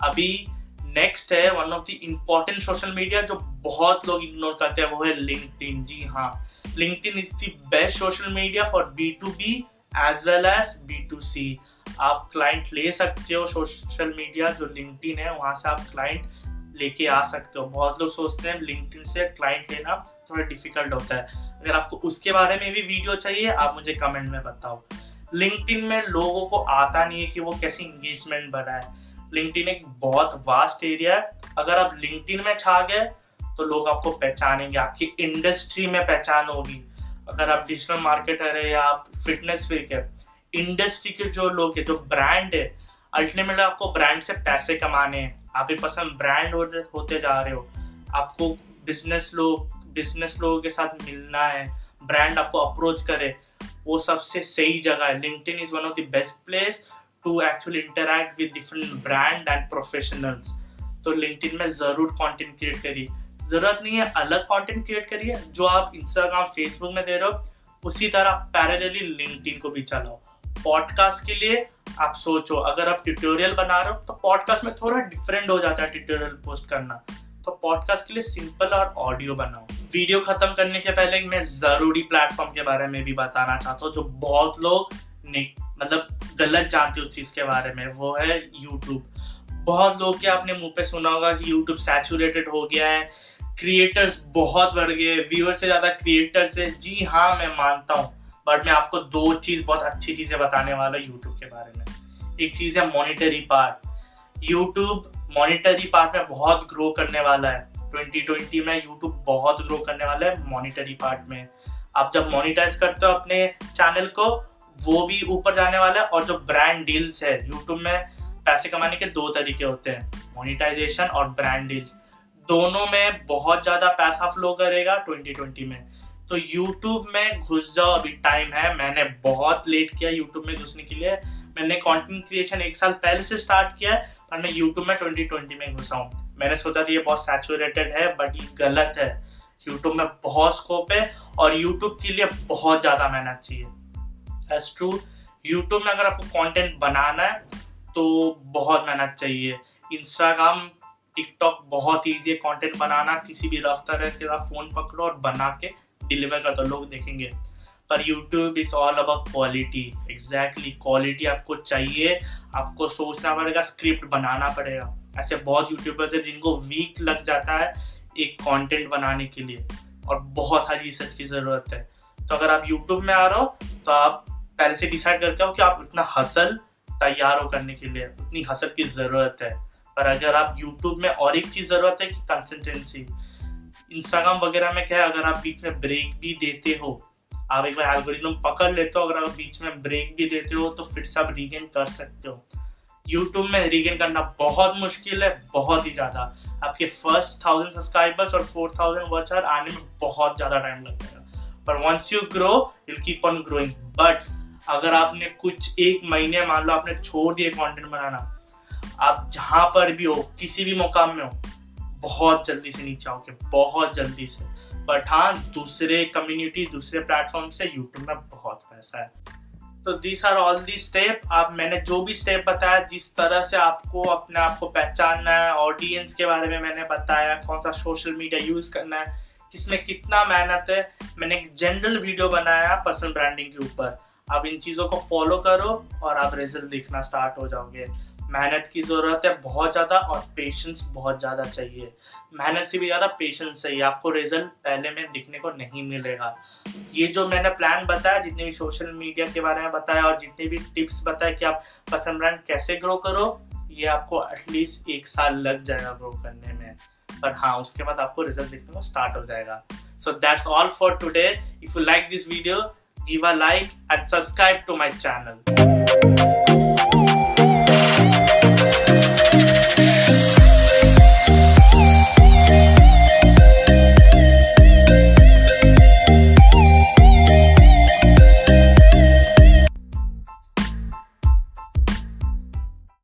अभी 0.03 0.47
नेक्स्ट 0.85 1.33
है 1.33 1.51
one 1.51 1.73
of 1.73 1.83
the 1.83 1.91
important 1.91 2.63
social 2.63 2.93
media 2.93 3.23
जो 3.23 3.35
बहुत 3.65 4.09
लोग 4.09 4.25
इग्नोर 4.25 4.57
करते 4.61 4.83
हैं, 4.83 4.91
वो 4.91 5.05
है 5.05 5.15
लिंक्डइन 5.21 5.85
जी 5.85 6.03
हाँ 6.05 6.33
LinkedIn 6.77 7.19
is 7.19 7.35
the 7.37 7.53
best 7.69 7.99
social 7.99 8.33
media 8.33 8.65
for 8.65 8.85
B 8.85 9.11
to 9.21 9.27
B 9.27 9.65
as 9.97 10.23
well 10.29 10.47
as 10.47 10.77
B 10.87 11.03
to 11.07 11.21
C 11.21 11.59
आप 12.01 12.29
क्लाइंट 12.33 12.69
ले 12.73 12.91
सकते 12.93 13.35
हो 13.35 13.47
सोशल 13.47 14.15
मीडिया 14.17 14.47
जो 14.47 14.67
लिंक्डइन 14.67 15.19
है, 15.19 15.33
वहाँ 15.37 15.55
से 15.55 15.69
आप 15.69 15.81
क्लाइंट 15.93 16.27
लेके 16.77 17.07
आ 17.07 17.23
सकते 17.23 17.59
हो। 17.59 17.65
बहुत 17.67 18.01
लोग 18.03 18.11
सोचते 18.13 18.49
हैं 18.49 18.61
लिंक्डइन 18.61 19.05
से 19.05 19.25
क्लाइंट 19.29 19.71
लेना 19.71 19.97
थोड़ा 20.31 20.45
डिफ़िकल्ट 20.45 20.93
होता 20.93 21.17
है। 21.17 21.23
अगर 21.61 21.73
आपको 21.73 21.97
उसके 21.99 22.33
बारे 22.33 22.57
में 22.57 22.73
भी 22.73 22.83
वीडियो 22.83 23.15
चाहिए, 23.17 23.47
आप 23.47 23.75
मुझे 23.75 23.95
कमेंट 23.95 24.29
में 24.29 24.43
बताओ। 24.43 24.83
लिंक्डइन 25.35 25.85
में 25.85 26.03
लोगों 26.03 26.47
को 26.47 26.63
आता 26.65 27.05
नहीं 27.05 27.25
है 27.25 27.31
कि 27.31 27.41
वो 27.41 27.53
कैसे 27.61 27.85
इंगेजमेंट 27.85 28.51
बनाए। 28.53 28.81
लिंक्डइन 29.35 29.69
एक 29.69 29.83
बहुत 29.87 30.45
वास्ट 30.47 30.85
एरिया 30.85 31.15
है। 31.15 31.29
अगर 31.59 31.79
आप 31.79 31.99
लिंक्डइन 31.99 32.43
में 32.47 32.55
छा 32.57 32.81
गए 32.81 33.05
तो 33.41 33.65
लोग 33.65 33.89
आपको 33.89 34.11
पहचानेंगे। 34.13 34.79
आपकी 34.79 35.05
इंडस्ट्री 35.21 35.87
में 35.87 36.03
पहचान 36.03 36.47
होगी। 36.47 36.85
अगर 37.29 37.51
आप 37.51 37.65
डिजिटल 37.69 38.01
मार्केटर 38.01 38.57
है 38.57 38.71
या 38.71 38.83
आप 38.83 39.07
फिटनेस 39.25 39.67
फ्रीक 39.69 39.93
है 39.93 40.11
इंडस्ट्री 40.53 41.13
के 41.13 41.25
जो 41.25 41.49
लोग 41.49 41.79
है, 41.79 41.85
जो 41.85 41.99
ब्रांड 41.99 42.55
है 42.55 42.79
अल्टीमेटली 43.13 43.63
आपको 43.63 43.93
ब्रांड 43.93 44.23
से 44.23 44.33
पैसे 44.33 44.77
कमाने 44.77 45.19
हैं। 45.19 45.40
आप 45.55 45.67
भी 45.67 45.75
पसंद 45.77 46.13
ब्रांड 46.19 46.55
होते 46.95 47.19
जा 47.21 47.41
रहे 47.41 47.55
हो। 47.55 47.67
आपको 48.15 48.49
बिज़नेस 48.87 49.31
लोग 49.35 49.79
बिज़नेस 49.95 50.39
लोगों 50.41 50.61
के 50.63 50.71
साथ 50.71 51.05
मिलना 51.05 51.47
है 51.49 51.65
ब्रांड 52.03 52.39
आपको 52.39 52.59
अप्रोच 52.61 53.03
करे, 53.03 53.35
वो 53.85 53.99
सबसे 54.01 54.43
सही 54.45 54.81
जगह 54.81 55.05
है। 55.05 55.19
LinkedIn 55.21 55.59
is 55.59 55.75
one 55.75 55.85
of 55.87 56.01
the 56.01 56.07
best 56.11 56.45
place 56.47 56.87
to 57.25 57.41
actually 57.43 57.79
interact 57.79 58.39
with 58.39 58.51
different 58.55 58.93
brand 59.05 59.49
and 59.49 59.69
professionals 59.71 60.55
तो 61.05 61.13
लिंक्डइन 61.15 61.59
में 61.59 61.67
ज़रूर 61.69 62.13
कंटेंट 62.15 62.59
क्रिएट 62.59 62.83
करिए। 62.83 63.07
ज़रूरत 63.43 63.81
नहीं 63.83 63.97
है 63.97 64.11
अलग 64.17 64.43
कंटेंट 64.45 64.85
क्रिएट 64.87 65.09
करिए, 65.11 65.37
जो 65.49 65.65
आप 65.67 65.93
इंस्टाग्राम 65.95 66.45
फेसबुक 66.47 66.95
में 66.95 67.05
दे 67.05 67.17
रहे 67.17 67.31
हो, 67.31 67.39
उसी 67.85 68.09
तरह 68.09 68.33
पैरेलली 68.55 69.01
लिंक्डइन 69.01 69.59
को 69.59 69.71
भी 69.71 69.83
चलाओ। 69.83 70.21
पॉडकास्ट 70.65 71.27
के 71.27 71.35
लिए 71.37 71.67
आप 72.01 72.15
सोचो, 72.17 72.57
अगर 72.57 72.89
आप 72.89 73.03
ट्यूटोरियल 73.05 73.53
बना 73.55 73.81
रहे 73.81 73.93
हो 73.93 73.99
तो 73.99 74.13
पॉडकास्ट 74.23 74.65
में 74.65 74.75
थोड़ा 74.75 74.99
डिफरेंट 74.99 75.51
हो 75.51 75.59
जाता 75.59 75.83
है 75.83 75.91
ट्यूटोरियल 75.91 76.31
पोस्ट 76.45 76.69
करना। 76.71 76.95
तो 77.45 77.51
पॉडकास्ट 77.63 78.07
के 78.09 78.15
लिए 78.15 78.23
सिंपल 78.23 78.67
और 78.69 78.87
ऑडियो 78.99 79.35
बनाओ। 79.35 79.67
वीडियो 79.93 80.21
खत्म 80.21 80.53
करने 80.55 80.81
के 80.81 80.93
पहले 80.93 81.21
मैं 81.29 81.41
ज़रूरी 81.43 82.03
प्लेटफॉर्म 82.11 82.51
के 82.51 82.63
बारे 82.63 82.87
में 82.87 83.03
भी 83.05 83.13
बताना 83.15 83.57
चाहता 83.57 83.85
हूँ, 83.85 83.93
जो 83.95 84.03
बहुत 84.03 84.61
लोग 84.61 84.95
मतलब 85.81 86.07
गलत 86.39 86.67
जानते 86.67 87.01
उस 87.01 87.09
चीज़ 87.09 87.35
के 87.35 87.43
बारे 87.45 87.73
में, 87.75 87.87
वो 87.87 88.17
है 88.17 88.39
यूट्यूब 88.39 89.03
बहुत 89.65 90.01
लोग 90.01 90.21
के 90.21 90.29
आपने 90.29 90.53
मुँह 90.53 90.73
पे 90.77 90.85
सुना 90.85 91.11
होगा 91.11 91.33
कि 91.33 91.51
यूट्यूब 91.51 91.79
सैचुरेटेड 91.79 92.49
हो 92.49 92.63
गया 92.73 92.89
है 92.89 93.03
क्रिएटर्स 93.61 94.23
बहुत 94.35 94.75
बढ़ 94.75 94.91
गए 94.91 95.17
व्यूअर 95.31 95.55
से 95.55 95.67
ज़्यादा 95.67 95.89
क्रिएटर्स 95.95 96.59
है। 96.59 96.71
जी 96.81 97.05
हाँ 97.05 97.35
मैं 97.39 97.49
मानता 97.57 97.95
हूँ। 97.95 98.13
बट 98.47 98.67
मैं 98.67 98.73
आपको 98.73 98.99
दो 98.99 99.35
चीज़ 99.35 99.65
बहुत 99.67 99.83
अच्छी 99.83 100.15
चीज़ें 100.17 100.39
बताने 100.41 100.75
वाला 100.75 100.99
हूँ 100.99 101.07
यूट्यूब 101.07 101.39
के 101.39 101.47
बारे 101.47 101.79
में। 101.79 101.85
एक 102.41 102.57
चीज़ 102.57 102.79
है 102.79 102.87
monetary 102.87 103.41
part 103.41 103.89
YouTube 104.51 105.13
monetary 105.37 105.89
part 105.89 106.17
में 106.17 106.29
बहुत 106.29 106.67
ग्रो 106.71 106.91
करने 106.91 107.21
वाला 107.21 107.51
है। 107.51 107.69
2020 107.91 108.61
में 108.67 108.75
यूट्यूब 108.77 109.25
बहुत 109.27 109.61
ग्रो 109.67 109.79
करने 109.79 110.05
वाला 110.05 110.27
है 110.27 110.49
मॉनिटरी 110.49 110.95
पार्ट 110.95 111.29
में। 111.29 111.49
आप 111.97 112.11
जब 112.15 112.31
मोनिटाइज 112.33 112.77
करते 112.77 113.07
हो 113.07 113.13
अपने 113.13 113.47
चैनल 113.65 114.07
को, 114.19 114.27
वो 114.79 115.07
भी 115.07 115.21
ऊपर 115.29 115.55
जाने 115.55 115.79
वाला 115.79 116.01
है 116.01 116.07
और 116.07 116.25
जो 116.25 116.39
ब्रांड 116.39 116.85
डील्स 116.87 117.23
है 117.25 117.35
यूट्यूब 117.47 117.79
में 117.79 118.05
पैसे 118.47 118.69
कमाने 118.69 118.97
के 118.97 119.07
दो 119.07 119.29
तरीके 119.29 119.65
होते 119.65 119.91
हैं। 119.91 120.11
मोनिटाइजेशन 120.37 121.05
और 121.05 121.29
ब्रांड 121.31 121.69
डील 121.69 121.87
दोनों 122.49 122.87
में 122.87 123.27
बहुत 123.27 123.63
ज़्यादा 123.63 123.89
पैसा 123.93 124.29
फ्लो 124.31 124.53
करेगा 124.53 124.97
2020 125.05 125.67
में। 125.69 125.85
तो 126.31 126.37
यूट्यूब 126.37 127.07
में 127.15 127.41
घुस 127.41 127.75
जाओ, 127.77 127.93
अभी 127.93 128.11
टाइम 128.25 128.53
है। 128.53 128.75
मैंने 128.77 129.05
बहुत 129.25 129.69
लेट 129.69 129.91
किया 129.99 130.11
यूट्यूब 130.11 130.45
में 130.47 130.55
घुसने 130.57 130.83
के 130.83 130.95
लिए। 130.95 131.15
मैंने 131.57 131.77
कंटेंट 131.77 132.27
क्रिएशन 132.29 132.61
एक 132.63 132.77
साल 132.77 132.93
पहले 133.03 133.23
से 133.23 133.39
स्टार्ट 133.39 133.77
किया 133.79 133.95
है 133.95 134.15
और 134.33 134.43
मैं 134.43 134.51
यूट्यूब 134.53 134.87
में 134.89 134.95
2020 134.99 135.59
में 135.59 135.75
घुसा 135.75 135.97
हूँ। 135.97 136.37
मैंने 136.39 136.57
सोचा 136.57 136.83
था 136.83 136.93
ये 136.93 136.99
बहुत 137.01 137.25
सैचुरेटेड 137.25 137.93
है 137.97 138.07
बट 138.17 138.37
ये 138.37 138.47
गलत 138.59 138.95
है। 138.99 139.09
यूट्यूब 139.67 139.97
में 139.97 140.07
बहुत 140.25 140.57
स्कोप 140.57 140.93
है 140.93 141.01
और 141.39 141.57
यूट्यूब 141.57 141.99
के 142.03 142.13
लिए 142.13 142.29
बहुत 142.49 142.81
ज़्यादा 142.81 143.09
मेहनत 143.09 143.41
चाहिए। 143.43 144.57
एज 144.57 144.75
ट्रू 144.77 144.93
यूट्यूब 145.45 145.83
में 145.83 145.93
अगर 145.93 146.07
आपको 146.07 146.29
कंटेंट 146.39 146.79
बनाना 146.81 147.23
है 147.23 147.39
तो 147.95 148.07
बहुत 148.55 148.87
मेहनत 148.87 149.17
चाहिए। 149.21 149.59
इंस्टाग्राम 149.91 150.67
टिकटॉक 151.17 151.63
बहुत 151.69 152.09
ईजी 152.09 152.31
है 152.31 152.37
कंटेंट 152.39 152.77
बनाना। 152.79 153.15
किसी 153.27 153.49
भी 153.49 153.63
रफ्तार 153.67 153.99
के 154.01 154.11
साथ 154.19 154.49
फ़ोन 154.49 154.71
पकड़ो 154.75 155.05
और 155.05 155.17
बना 155.21 155.49
के 155.61 155.69
डिलीवर 156.11 156.39
करता, 156.39 156.63
लोग 156.63 156.89
देखेंगे। 156.91 157.31
पर 157.91 158.03
YouTube 158.09 158.59
is 158.59 158.75
all 158.75 158.95
about 158.95 159.29
quality 159.29 159.83
exactly 160.11 160.71
quality 160.73 161.25
आपको 161.27 161.55
चाहिए, 161.57 162.21
आपको 162.55 162.89
सोचना 162.89 163.35
पड़ेगा 163.35 163.61
स्क्रिप्ट 163.61 164.05
बनाना 164.05 164.49
पड़ेगा। 164.49 164.95
ऐसे 165.19 165.37
बहुत 165.37 165.71
यूट्यूबर्स 165.73 166.15
है 166.15 166.23
जिनको 166.23 166.57
वीक 166.59 167.01
लग 167.01 167.25
जाता 167.25 167.57
है 167.57 167.73
एक 168.19 168.37
कंटेंट 168.43 168.89
बनाने 168.89 169.27
के 169.27 169.43
लिए 169.43 169.67
और 170.09 170.21
बहुत 170.39 170.67
सारी 170.67 170.85
रिसर्च 170.85 171.15
की 171.15 171.25
ज़रूरत 171.25 171.65
है। 171.73 171.89
तो 172.19 172.35
अगर 172.37 172.51
आप 172.51 172.69
यूट्यूब 172.69 173.03
में 173.03 173.15
आ 173.15 173.27
रहे 173.27 173.41
हो 173.41 173.57
तो 173.87 173.93
आप 173.93 174.25
पहले 174.31 174.77
से 174.77 174.87
डिसाइड 174.87 175.21
करके 175.21 175.45
हो 175.45 175.53
कि 175.53 175.63
आप 175.63 175.81
इतना 175.83 176.07
हसल 176.17 176.59
तैयार 176.93 177.41
हो 177.43 177.49
करने 177.49 177.75
के 177.75 177.87
लिए 177.87 178.07
उतनी 178.21 178.43
हसल 178.51 178.71
की 178.77 178.85
ज़रूरत 178.85 179.37
है। 179.43 179.55
पर 179.97 180.07
अगर 180.07 180.35
आप 180.35 180.57
यूट्यूब 180.59 180.99
में 180.99 181.09
और 181.09 181.37
एक 181.37 181.49
चीज़ 181.51 181.69
ज़रूरत 181.69 181.99
है 182.03 182.07
कि 182.07 182.21
कंसिस्टेंसी 182.25 183.07
इंस्टाग्राम 183.91 184.39
वगैरह 184.39 184.73
में 184.73 184.87
क्या 184.87 184.99
है, 184.99 185.11
अगर 185.13 185.27
आप 185.29 185.39
बीच 185.43 185.63
में 185.65 185.81
ब्रेक 185.81 186.15
भी 186.21 186.33
देते 186.41 186.79
हो, 186.83 187.01
आप 187.53 187.67
एक 187.67 187.77
बार 187.77 187.97
एल्गोरिथम 187.97 188.35
पकड़ 188.43 188.71
लेते 188.73 188.99
हो, 188.99 189.05
अगर 189.07 189.23
आप 189.23 189.37
बीच 189.37 189.61
में 189.63 189.83
ब्रेक 189.83 190.15
भी 190.17 190.29
देते 190.29 190.55
हो 190.55 190.69
तो 190.71 190.85
फिर 190.85 191.05
से 191.05 191.21
आप 191.21 191.33
रीगेन 191.37 191.67
कर 191.75 191.87
सकते 191.89 192.29
हो। 192.29 192.45
यूट्यूब 193.07 193.47
में 193.51 193.67
रीगेन 193.69 193.97
करना 193.99 194.21
बहुत 194.39 194.77
मुश्किल 194.77 195.23
है, 195.23 195.31
बहुत 195.55 195.87
ही 195.87 195.91
ज़्यादा। 195.93 196.21
आपके 196.65 196.87
फ़र्स्ट 196.87 197.45
थाउज़ेंड 197.47 197.71
सब्सक्राइबर्स 197.73 198.35
और 198.35 198.45
फोर 198.45 198.73
थाउज़ेंड 198.81 199.07
वॉच 199.11 199.33
आवर 199.33 199.45
आने 199.47 199.71
में 199.71 199.83
बहुत 200.01 200.37
ज़्यादा 200.37 200.59
टाइम 200.59 200.85
लग 200.85 200.99
जाएगा 200.99 201.65
पर 201.67 201.77
once 201.81 202.13
you 202.13 202.21
grow 202.33 202.53
you 202.91 202.97
keep 203.05 203.25
on 203.25 203.43
growing 203.43 203.71
but 203.99 204.25
अगर 204.69 204.95
आपने 204.95 205.27
कुछ 205.41 205.79
एक 205.79 206.01
महीने, 206.05 206.45
मान 206.47 206.65
लो 206.65 206.73
आपने 206.73 206.95
छोड़ 206.97 207.35
दिए 207.35 207.51
कंटेंट 207.51 207.87
बनाना, 207.87 208.19
आप 209.01 209.31
जहाँ 209.33 209.67
पर 209.67 209.93
भी 209.93 210.05
हो, 210.05 210.15
किसी 210.41 210.65
भी 210.65 210.75
मुकाम 210.77 211.17
में 211.17 211.25
हो 211.25 211.31
बहुत 212.01 212.47
जल्दी 212.47 212.71
से 212.71 212.83
नीचे 212.83 213.11
आओगे 213.11 213.37
बहुत 213.49 213.95
जल्दी 213.95 214.27
से। 214.27 214.45
बट 214.85 215.09
हाँ 215.09 215.37
दूसरे 215.55 216.05
कम्युनिटी 216.05 216.67
दूसरे 216.73 217.01
प्लेटफॉर्म 217.01 217.51
से 217.51 217.65
यूट्यूब 217.65 218.09
में 218.09 218.17
बहुत 218.17 218.63
पैसा 218.71 219.03
है। 219.03 219.39
तो 219.85 219.93
this 219.93 220.25
are 220.25 220.37
all 220.37 220.59
the 220.59 220.77
step 220.77 221.21
आप, 221.33 221.53
मैंने 221.53 221.77
जो 221.81 222.01
भी 222.03 222.15
स्टेप 222.15 222.45
बताया, 222.49 222.79
जिस 222.81 223.15
तरह 223.17 223.43
से 223.43 223.57
आपको 223.57 224.03
अपने 224.03 224.41
आप 224.41 224.59
को 224.59 224.67
पहचानना 224.69 225.31
है 225.31 225.53
ऑडियंस 225.53 226.15
के 226.15 226.27
बारे 226.27 226.49
में 226.49 226.59
मैंने 226.61 226.83
बताया, 226.83 227.35
कौन 227.47 227.61
सा 227.61 227.71
सोशल 227.73 228.15
मीडिया 228.15 228.45
यूज़ 228.47 228.73
करना 228.73 229.01
है 229.01 229.19
जिसमें 229.53 229.85
कितना 229.85 230.25
मेहनत 230.25 230.67
है, 230.71 230.81
मैंने 231.19 231.37
एक 231.37 231.55
जनरल 231.55 231.99
वीडियो 231.99 232.29
बनाया 232.29 232.75
पर्सनल 232.77 233.13
ब्रांडिंग 233.13 233.49
के 233.49 233.65
ऊपर। 233.65 233.99
आप 234.33 234.47
इन 234.47 234.59
चीज़ों 234.59 234.89
को 234.89 234.97
फॉलो 235.09 235.39
करो 235.39 235.71
और 236.03 236.19
आप 236.19 236.35
रिज़ल्ट 236.35 236.65
दिखना 236.65 237.01
स्टार्ट 237.01 237.39
हो 237.39 237.49
जाओगे। 237.49 237.87
मेहनत 238.31 238.69
की 238.73 238.83
ज़रूरत 238.83 239.23
है, 239.25 239.33
बहुत 239.43 239.73
ज़्यादा 239.73 239.99
और 239.99 240.21
पेशेंस 240.37 240.83
बहुत 240.95 241.19
ज़्यादा 241.21 241.43
चाहिए। 241.45 241.93
मेहनत 242.35 242.69
से 242.69 242.79
भी 242.79 242.87
ज़्यादा 242.87 243.07
पेशेंस 243.19 243.63
चाहिए। 243.63 243.81
आपको 243.83 244.11
रिज़ल्ट 244.11 244.47
पहले 244.65 244.91
में 244.91 245.13
दिखने 245.13 245.39
को 245.39 245.51
नहीं 245.53 245.83
मिलेगा। 245.89 246.35
ये 246.95 247.07
जो 247.09 247.27
मैंने 247.29 247.49
प्लान 247.51 247.87
बताया, 247.87 248.19
जितने 248.19 248.45
भी 248.45 248.53
सोशल 248.53 248.93
मीडिया 248.93 249.27
के 249.27 249.41
बारे 249.41 249.63
में 249.63 249.71
बताया 249.73 250.03
और 250.07 250.19
जितने 250.19 250.47
भी 250.47 250.59
टिप्स 250.75 251.03
बताया 251.07 251.33
कि 251.33 251.45
आप 251.45 251.63
पसंद 251.93 252.19
ब्रांड 252.19 252.39
कैसे 252.49 252.77
ग्रो 252.77 252.97
करो, 253.07 253.27
ये 253.71 253.87
आपको 253.89 254.25
एटलीस्ट 254.33 254.91
एक 254.91 255.07
साल 255.09 255.37
लग 255.39 255.63
जाएगा 255.63 255.93
ग्रो 255.93 256.11
करने 256.23 256.53
में। 256.53 256.75
पर 257.23 257.35
हाँ 257.39 257.57
उसके 257.61 257.85
बाद 257.85 258.01
आपको 258.01 258.23
रिज़ल्ट 258.23 258.51
दिखने 258.51 258.75
को 258.75 258.81
स्टार्ट 258.83 259.17
हो 259.17 259.25
जाएगा। 259.27 259.63
So 259.99 260.13
that's 260.21 260.47
all 260.49 260.69
for 260.71 260.97
today 260.99 261.29
if 261.65 261.79
you 261.79 261.85
like 261.85 262.09
this 262.11 262.29
video 262.29 262.63
give 263.03 263.23
a 263.25 263.31
like 263.35 263.71
and 263.91 264.11
subscribe 264.11 264.59
to 264.67 264.77
my 264.77 264.91
channel. 264.95 266.30